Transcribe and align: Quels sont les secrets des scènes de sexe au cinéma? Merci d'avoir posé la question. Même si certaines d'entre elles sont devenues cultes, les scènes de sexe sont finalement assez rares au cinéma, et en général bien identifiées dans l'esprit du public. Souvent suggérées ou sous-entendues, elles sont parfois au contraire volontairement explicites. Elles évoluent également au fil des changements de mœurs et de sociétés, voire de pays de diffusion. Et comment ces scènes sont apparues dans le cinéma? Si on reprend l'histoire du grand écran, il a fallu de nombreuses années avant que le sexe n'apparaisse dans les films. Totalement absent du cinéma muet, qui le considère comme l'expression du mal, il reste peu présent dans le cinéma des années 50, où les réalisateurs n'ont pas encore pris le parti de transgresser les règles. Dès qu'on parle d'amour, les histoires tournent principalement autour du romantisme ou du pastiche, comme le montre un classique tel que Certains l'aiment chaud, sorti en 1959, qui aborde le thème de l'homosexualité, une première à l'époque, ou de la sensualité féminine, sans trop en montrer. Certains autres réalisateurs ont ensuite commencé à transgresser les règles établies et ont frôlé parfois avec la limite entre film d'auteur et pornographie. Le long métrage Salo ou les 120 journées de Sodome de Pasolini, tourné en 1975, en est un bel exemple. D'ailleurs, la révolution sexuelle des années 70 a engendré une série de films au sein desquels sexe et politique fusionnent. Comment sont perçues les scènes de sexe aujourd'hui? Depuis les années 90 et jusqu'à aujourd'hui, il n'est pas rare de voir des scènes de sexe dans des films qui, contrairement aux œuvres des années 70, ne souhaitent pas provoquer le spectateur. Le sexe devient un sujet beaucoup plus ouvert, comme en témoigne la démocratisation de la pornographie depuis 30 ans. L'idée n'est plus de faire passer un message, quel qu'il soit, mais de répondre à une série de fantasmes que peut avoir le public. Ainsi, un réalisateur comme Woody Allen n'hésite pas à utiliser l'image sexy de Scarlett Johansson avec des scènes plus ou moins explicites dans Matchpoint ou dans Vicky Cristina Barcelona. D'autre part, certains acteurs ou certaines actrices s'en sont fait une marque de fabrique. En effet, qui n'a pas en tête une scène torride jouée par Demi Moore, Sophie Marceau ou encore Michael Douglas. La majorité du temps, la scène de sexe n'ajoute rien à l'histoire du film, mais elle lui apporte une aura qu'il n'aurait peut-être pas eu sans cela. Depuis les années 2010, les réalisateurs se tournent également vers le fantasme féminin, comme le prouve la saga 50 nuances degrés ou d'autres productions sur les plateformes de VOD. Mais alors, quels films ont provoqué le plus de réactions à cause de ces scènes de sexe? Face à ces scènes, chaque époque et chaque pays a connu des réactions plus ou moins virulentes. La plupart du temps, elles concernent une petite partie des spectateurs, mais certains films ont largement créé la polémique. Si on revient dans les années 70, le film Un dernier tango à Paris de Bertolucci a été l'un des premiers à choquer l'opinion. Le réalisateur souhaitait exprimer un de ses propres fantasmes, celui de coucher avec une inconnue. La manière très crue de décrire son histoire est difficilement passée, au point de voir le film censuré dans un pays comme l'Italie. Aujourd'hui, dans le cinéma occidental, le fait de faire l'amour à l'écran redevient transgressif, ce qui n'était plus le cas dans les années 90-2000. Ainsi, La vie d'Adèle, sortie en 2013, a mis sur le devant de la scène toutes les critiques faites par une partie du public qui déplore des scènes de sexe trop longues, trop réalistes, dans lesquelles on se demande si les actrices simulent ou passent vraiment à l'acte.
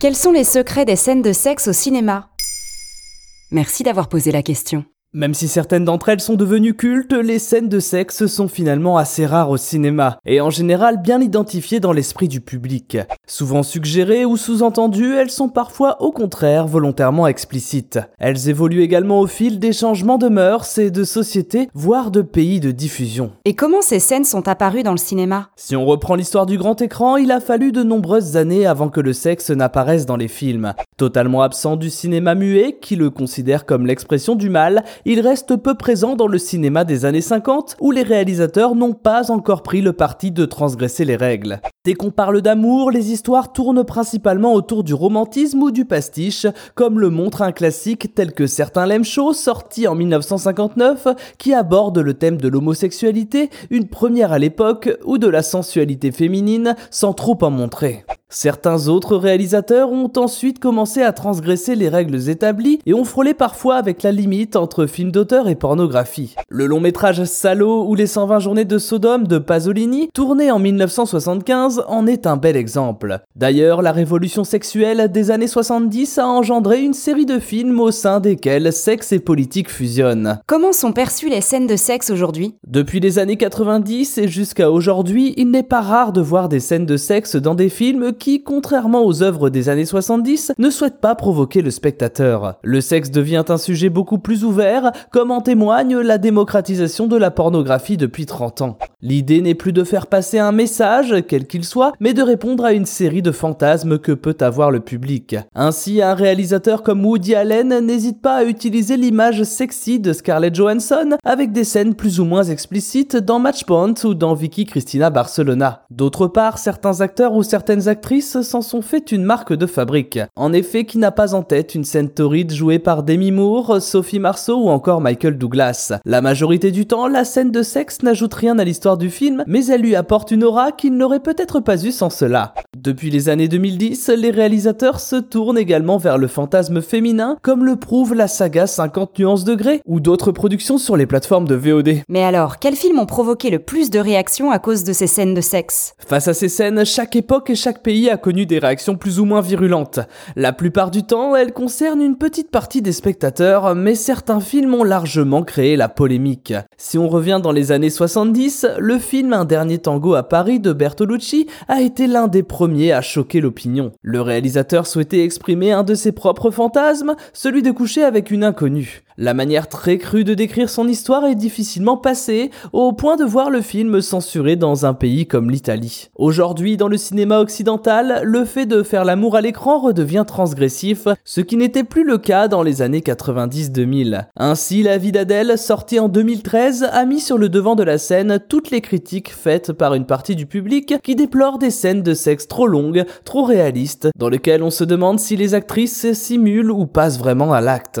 Quels 0.00 0.14
sont 0.14 0.30
les 0.30 0.44
secrets 0.44 0.84
des 0.84 0.94
scènes 0.94 1.22
de 1.22 1.32
sexe 1.32 1.66
au 1.66 1.72
cinéma? 1.72 2.30
Merci 3.50 3.82
d'avoir 3.82 4.08
posé 4.08 4.30
la 4.30 4.44
question. 4.44 4.84
Même 5.14 5.32
si 5.32 5.48
certaines 5.48 5.86
d'entre 5.86 6.10
elles 6.10 6.20
sont 6.20 6.34
devenues 6.34 6.74
cultes, 6.74 7.14
les 7.14 7.38
scènes 7.38 7.70
de 7.70 7.80
sexe 7.80 8.26
sont 8.26 8.46
finalement 8.46 8.98
assez 8.98 9.24
rares 9.24 9.48
au 9.48 9.56
cinéma, 9.56 10.18
et 10.26 10.42
en 10.42 10.50
général 10.50 11.00
bien 11.00 11.22
identifiées 11.22 11.80
dans 11.80 11.92
l'esprit 11.92 12.28
du 12.28 12.42
public. 12.42 12.98
Souvent 13.26 13.62
suggérées 13.62 14.26
ou 14.26 14.36
sous-entendues, 14.36 15.14
elles 15.14 15.30
sont 15.30 15.48
parfois 15.48 16.02
au 16.02 16.12
contraire 16.12 16.66
volontairement 16.66 17.26
explicites. 17.26 17.98
Elles 18.18 18.50
évoluent 18.50 18.82
également 18.82 19.20
au 19.20 19.26
fil 19.26 19.58
des 19.58 19.72
changements 19.72 20.18
de 20.18 20.28
mœurs 20.28 20.76
et 20.76 20.90
de 20.90 21.04
sociétés, 21.04 21.70
voire 21.72 22.10
de 22.10 22.20
pays 22.20 22.60
de 22.60 22.70
diffusion. 22.70 23.32
Et 23.46 23.54
comment 23.54 23.80
ces 23.80 24.00
scènes 24.00 24.24
sont 24.24 24.46
apparues 24.46 24.82
dans 24.82 24.92
le 24.92 24.98
cinéma? 24.98 25.48
Si 25.56 25.74
on 25.74 25.86
reprend 25.86 26.16
l'histoire 26.16 26.44
du 26.44 26.58
grand 26.58 26.82
écran, 26.82 27.16
il 27.16 27.32
a 27.32 27.40
fallu 27.40 27.72
de 27.72 27.82
nombreuses 27.82 28.36
années 28.36 28.66
avant 28.66 28.90
que 28.90 29.00
le 29.00 29.14
sexe 29.14 29.48
n'apparaisse 29.48 30.04
dans 30.04 30.16
les 30.16 30.28
films. 30.28 30.74
Totalement 30.98 31.42
absent 31.42 31.76
du 31.76 31.90
cinéma 31.90 32.34
muet, 32.34 32.76
qui 32.80 32.96
le 32.96 33.08
considère 33.08 33.66
comme 33.66 33.86
l'expression 33.86 34.34
du 34.34 34.50
mal, 34.50 34.82
il 35.04 35.20
reste 35.20 35.54
peu 35.54 35.76
présent 35.76 36.16
dans 36.16 36.26
le 36.26 36.38
cinéma 36.38 36.82
des 36.82 37.04
années 37.04 37.20
50, 37.20 37.76
où 37.80 37.92
les 37.92 38.02
réalisateurs 38.02 38.74
n'ont 38.74 38.94
pas 38.94 39.30
encore 39.30 39.62
pris 39.62 39.80
le 39.80 39.92
parti 39.92 40.32
de 40.32 40.44
transgresser 40.44 41.04
les 41.04 41.14
règles. 41.14 41.60
Dès 41.84 41.94
qu'on 41.94 42.10
parle 42.10 42.42
d'amour, 42.42 42.90
les 42.90 43.12
histoires 43.12 43.52
tournent 43.52 43.84
principalement 43.84 44.54
autour 44.54 44.82
du 44.82 44.92
romantisme 44.92 45.62
ou 45.62 45.70
du 45.70 45.84
pastiche, 45.84 46.48
comme 46.74 46.98
le 46.98 47.10
montre 47.10 47.42
un 47.42 47.52
classique 47.52 48.12
tel 48.16 48.32
que 48.32 48.48
Certains 48.48 48.86
l'aiment 48.86 49.04
chaud, 49.04 49.32
sorti 49.32 49.86
en 49.86 49.94
1959, 49.94 51.06
qui 51.38 51.54
aborde 51.54 51.98
le 51.98 52.14
thème 52.14 52.38
de 52.38 52.48
l'homosexualité, 52.48 53.50
une 53.70 53.86
première 53.86 54.32
à 54.32 54.40
l'époque, 54.40 54.90
ou 55.04 55.18
de 55.18 55.28
la 55.28 55.44
sensualité 55.44 56.10
féminine, 56.10 56.74
sans 56.90 57.12
trop 57.12 57.38
en 57.42 57.50
montrer. 57.50 58.04
Certains 58.30 58.88
autres 58.88 59.16
réalisateurs 59.16 59.90
ont 59.90 60.12
ensuite 60.18 60.58
commencé 60.58 61.00
à 61.00 61.12
transgresser 61.12 61.74
les 61.74 61.88
règles 61.88 62.28
établies 62.28 62.78
et 62.84 62.92
ont 62.92 63.06
frôlé 63.06 63.32
parfois 63.32 63.76
avec 63.76 64.02
la 64.02 64.12
limite 64.12 64.54
entre 64.54 64.84
film 64.84 65.10
d'auteur 65.10 65.48
et 65.48 65.54
pornographie. 65.54 66.34
Le 66.50 66.66
long 66.66 66.78
métrage 66.78 67.24
Salo 67.24 67.86
ou 67.88 67.94
les 67.94 68.06
120 68.06 68.38
journées 68.38 68.66
de 68.66 68.76
Sodome 68.76 69.26
de 69.26 69.38
Pasolini, 69.38 70.10
tourné 70.12 70.50
en 70.50 70.58
1975, 70.58 71.84
en 71.88 72.06
est 72.06 72.26
un 72.26 72.36
bel 72.36 72.56
exemple. 72.56 73.20
D'ailleurs, 73.34 73.80
la 73.80 73.92
révolution 73.92 74.44
sexuelle 74.44 75.10
des 75.10 75.30
années 75.30 75.46
70 75.46 76.18
a 76.18 76.26
engendré 76.26 76.82
une 76.82 76.92
série 76.92 77.24
de 77.24 77.38
films 77.38 77.80
au 77.80 77.90
sein 77.90 78.20
desquels 78.20 78.74
sexe 78.74 79.10
et 79.12 79.20
politique 79.20 79.70
fusionnent. 79.70 80.38
Comment 80.46 80.74
sont 80.74 80.92
perçues 80.92 81.30
les 81.30 81.40
scènes 81.40 81.66
de 81.66 81.76
sexe 81.76 82.10
aujourd'hui? 82.10 82.56
Depuis 82.66 83.00
les 83.00 83.18
années 83.18 83.38
90 83.38 84.18
et 84.18 84.28
jusqu'à 84.28 84.70
aujourd'hui, 84.70 85.32
il 85.38 85.50
n'est 85.50 85.62
pas 85.62 85.80
rare 85.80 86.12
de 86.12 86.20
voir 86.20 86.50
des 86.50 86.60
scènes 86.60 86.84
de 86.84 86.98
sexe 86.98 87.34
dans 87.34 87.54
des 87.54 87.70
films 87.70 88.12
qui, 88.18 88.42
contrairement 88.42 89.04
aux 89.04 89.22
œuvres 89.22 89.50
des 89.50 89.68
années 89.68 89.84
70, 89.84 90.52
ne 90.58 90.70
souhaitent 90.70 91.00
pas 91.00 91.14
provoquer 91.14 91.62
le 91.62 91.70
spectateur. 91.70 92.58
Le 92.62 92.80
sexe 92.80 93.10
devient 93.10 93.44
un 93.48 93.56
sujet 93.56 93.88
beaucoup 93.88 94.18
plus 94.18 94.44
ouvert, 94.44 94.92
comme 95.10 95.30
en 95.30 95.40
témoigne 95.40 95.98
la 95.98 96.18
démocratisation 96.18 97.06
de 97.06 97.16
la 97.16 97.30
pornographie 97.30 97.96
depuis 97.96 98.26
30 98.26 98.62
ans. 98.62 98.78
L'idée 99.00 99.42
n'est 99.42 99.54
plus 99.54 99.72
de 99.72 99.84
faire 99.84 100.08
passer 100.08 100.40
un 100.40 100.50
message, 100.50 101.14
quel 101.28 101.46
qu'il 101.46 101.62
soit, 101.64 101.92
mais 102.00 102.14
de 102.14 102.22
répondre 102.22 102.64
à 102.64 102.72
une 102.72 102.84
série 102.84 103.22
de 103.22 103.30
fantasmes 103.30 103.96
que 103.96 104.10
peut 104.10 104.36
avoir 104.40 104.72
le 104.72 104.80
public. 104.80 105.36
Ainsi, 105.54 106.02
un 106.02 106.14
réalisateur 106.14 106.82
comme 106.82 107.06
Woody 107.06 107.36
Allen 107.36 107.78
n'hésite 107.78 108.20
pas 108.20 108.34
à 108.34 108.44
utiliser 108.44 108.96
l'image 108.96 109.44
sexy 109.44 110.00
de 110.00 110.12
Scarlett 110.12 110.52
Johansson 110.52 111.16
avec 111.24 111.52
des 111.52 111.62
scènes 111.62 111.94
plus 111.94 112.18
ou 112.18 112.24
moins 112.24 112.42
explicites 112.42 113.16
dans 113.16 113.38
Matchpoint 113.38 113.94
ou 114.02 114.14
dans 114.14 114.34
Vicky 114.34 114.64
Cristina 114.64 115.10
Barcelona. 115.10 115.84
D'autre 115.90 116.26
part, 116.26 116.58
certains 116.58 117.00
acteurs 117.00 117.34
ou 117.34 117.44
certaines 117.44 117.86
actrices 117.86 118.40
s'en 118.40 118.62
sont 118.62 118.82
fait 118.82 119.12
une 119.12 119.22
marque 119.22 119.52
de 119.52 119.66
fabrique. 119.66 120.18
En 120.34 120.52
effet, 120.52 120.86
qui 120.86 120.98
n'a 120.98 121.12
pas 121.12 121.34
en 121.34 121.44
tête 121.44 121.76
une 121.76 121.84
scène 121.84 122.10
torride 122.10 122.52
jouée 122.52 122.80
par 122.80 123.04
Demi 123.04 123.30
Moore, 123.30 123.80
Sophie 123.80 124.18
Marceau 124.18 124.64
ou 124.64 124.70
encore 124.70 125.00
Michael 125.00 125.38
Douglas. 125.38 125.92
La 126.04 126.20
majorité 126.20 126.72
du 126.72 126.86
temps, 126.86 127.06
la 127.06 127.22
scène 127.22 127.52
de 127.52 127.62
sexe 127.62 128.02
n'ajoute 128.02 128.34
rien 128.34 128.58
à 128.58 128.64
l'histoire 128.64 128.87
du 128.96 129.10
film, 129.10 129.44
mais 129.46 129.66
elle 129.66 129.82
lui 129.82 129.94
apporte 129.94 130.30
une 130.30 130.44
aura 130.44 130.72
qu'il 130.72 130.96
n'aurait 130.96 131.20
peut-être 131.20 131.60
pas 131.60 131.84
eu 131.84 131.92
sans 131.92 132.10
cela. 132.10 132.54
Depuis 132.80 133.10
les 133.10 133.28
années 133.28 133.48
2010, 133.48 134.10
les 134.16 134.30
réalisateurs 134.30 135.00
se 135.00 135.16
tournent 135.16 135.58
également 135.58 135.98
vers 135.98 136.16
le 136.16 136.28
fantasme 136.28 136.80
féminin, 136.80 137.36
comme 137.42 137.64
le 137.64 137.74
prouve 137.74 138.14
la 138.14 138.28
saga 138.28 138.68
50 138.68 139.18
nuances 139.18 139.42
degrés 139.42 139.82
ou 139.84 139.98
d'autres 139.98 140.30
productions 140.30 140.78
sur 140.78 140.96
les 140.96 141.06
plateformes 141.06 141.48
de 141.48 141.56
VOD. 141.56 142.02
Mais 142.08 142.22
alors, 142.22 142.60
quels 142.60 142.76
films 142.76 143.00
ont 143.00 143.06
provoqué 143.06 143.50
le 143.50 143.58
plus 143.58 143.90
de 143.90 143.98
réactions 143.98 144.52
à 144.52 144.60
cause 144.60 144.84
de 144.84 144.92
ces 144.92 145.08
scènes 145.08 145.34
de 145.34 145.40
sexe? 145.40 145.94
Face 146.06 146.28
à 146.28 146.34
ces 146.34 146.48
scènes, 146.48 146.84
chaque 146.84 147.16
époque 147.16 147.50
et 147.50 147.56
chaque 147.56 147.82
pays 147.82 148.10
a 148.10 148.16
connu 148.16 148.46
des 148.46 148.60
réactions 148.60 148.94
plus 148.94 149.18
ou 149.18 149.24
moins 149.24 149.40
virulentes. 149.40 149.98
La 150.36 150.52
plupart 150.52 150.92
du 150.92 151.02
temps, 151.02 151.34
elles 151.34 151.52
concernent 151.52 152.02
une 152.02 152.16
petite 152.16 152.52
partie 152.52 152.80
des 152.80 152.92
spectateurs, 152.92 153.74
mais 153.74 153.96
certains 153.96 154.40
films 154.40 154.74
ont 154.74 154.84
largement 154.84 155.42
créé 155.42 155.74
la 155.74 155.88
polémique. 155.88 156.54
Si 156.76 156.96
on 156.96 157.08
revient 157.08 157.40
dans 157.42 157.52
les 157.52 157.72
années 157.72 157.90
70, 157.90 158.68
le 158.78 158.98
film 158.98 159.32
Un 159.32 159.44
dernier 159.44 159.78
tango 159.78 160.14
à 160.14 160.22
Paris 160.22 160.60
de 160.60 160.72
Bertolucci 160.72 161.48
a 161.66 161.80
été 161.80 162.06
l'un 162.06 162.28
des 162.28 162.44
premiers 162.44 162.67
à 162.92 163.00
choquer 163.00 163.40
l'opinion. 163.40 163.92
Le 164.02 164.20
réalisateur 164.20 164.86
souhaitait 164.86 165.24
exprimer 165.24 165.72
un 165.72 165.84
de 165.84 165.94
ses 165.94 166.12
propres 166.12 166.50
fantasmes, 166.50 167.16
celui 167.32 167.62
de 167.62 167.70
coucher 167.70 168.04
avec 168.04 168.30
une 168.30 168.44
inconnue. 168.44 169.02
La 169.20 169.34
manière 169.34 169.66
très 169.66 169.98
crue 169.98 170.22
de 170.22 170.34
décrire 170.34 170.70
son 170.70 170.86
histoire 170.86 171.24
est 171.24 171.34
difficilement 171.34 171.96
passée, 171.96 172.52
au 172.72 172.92
point 172.92 173.16
de 173.16 173.24
voir 173.24 173.50
le 173.50 173.62
film 173.62 174.00
censuré 174.00 174.54
dans 174.54 174.86
un 174.86 174.94
pays 174.94 175.26
comme 175.26 175.50
l'Italie. 175.50 176.08
Aujourd'hui, 176.14 176.76
dans 176.76 176.86
le 176.86 176.96
cinéma 176.96 177.40
occidental, 177.40 178.20
le 178.22 178.44
fait 178.44 178.64
de 178.64 178.84
faire 178.84 179.04
l'amour 179.04 179.34
à 179.34 179.40
l'écran 179.40 179.80
redevient 179.80 180.22
transgressif, 180.24 181.08
ce 181.24 181.40
qui 181.40 181.56
n'était 181.56 181.82
plus 181.82 182.04
le 182.04 182.18
cas 182.18 182.46
dans 182.46 182.62
les 182.62 182.80
années 182.80 183.00
90-2000. 183.00 184.26
Ainsi, 184.36 184.84
La 184.84 184.98
vie 184.98 185.10
d'Adèle, 185.10 185.58
sortie 185.58 185.98
en 185.98 186.08
2013, 186.08 186.84
a 186.84 187.04
mis 187.04 187.18
sur 187.18 187.38
le 187.38 187.48
devant 187.48 187.74
de 187.74 187.82
la 187.82 187.98
scène 187.98 188.38
toutes 188.48 188.70
les 188.70 188.82
critiques 188.82 189.34
faites 189.34 189.72
par 189.72 189.94
une 189.94 190.06
partie 190.06 190.36
du 190.36 190.46
public 190.46 190.94
qui 191.02 191.16
déplore 191.16 191.58
des 191.58 191.72
scènes 191.72 192.04
de 192.04 192.14
sexe 192.14 192.46
trop 192.46 192.68
longues, 192.68 193.04
trop 193.24 193.42
réalistes, 193.42 194.10
dans 194.16 194.28
lesquelles 194.28 194.62
on 194.62 194.70
se 194.70 194.84
demande 194.84 195.18
si 195.18 195.34
les 195.34 195.54
actrices 195.54 196.12
simulent 196.12 196.70
ou 196.70 196.86
passent 196.86 197.18
vraiment 197.18 197.52
à 197.52 197.60
l'acte. 197.60 198.00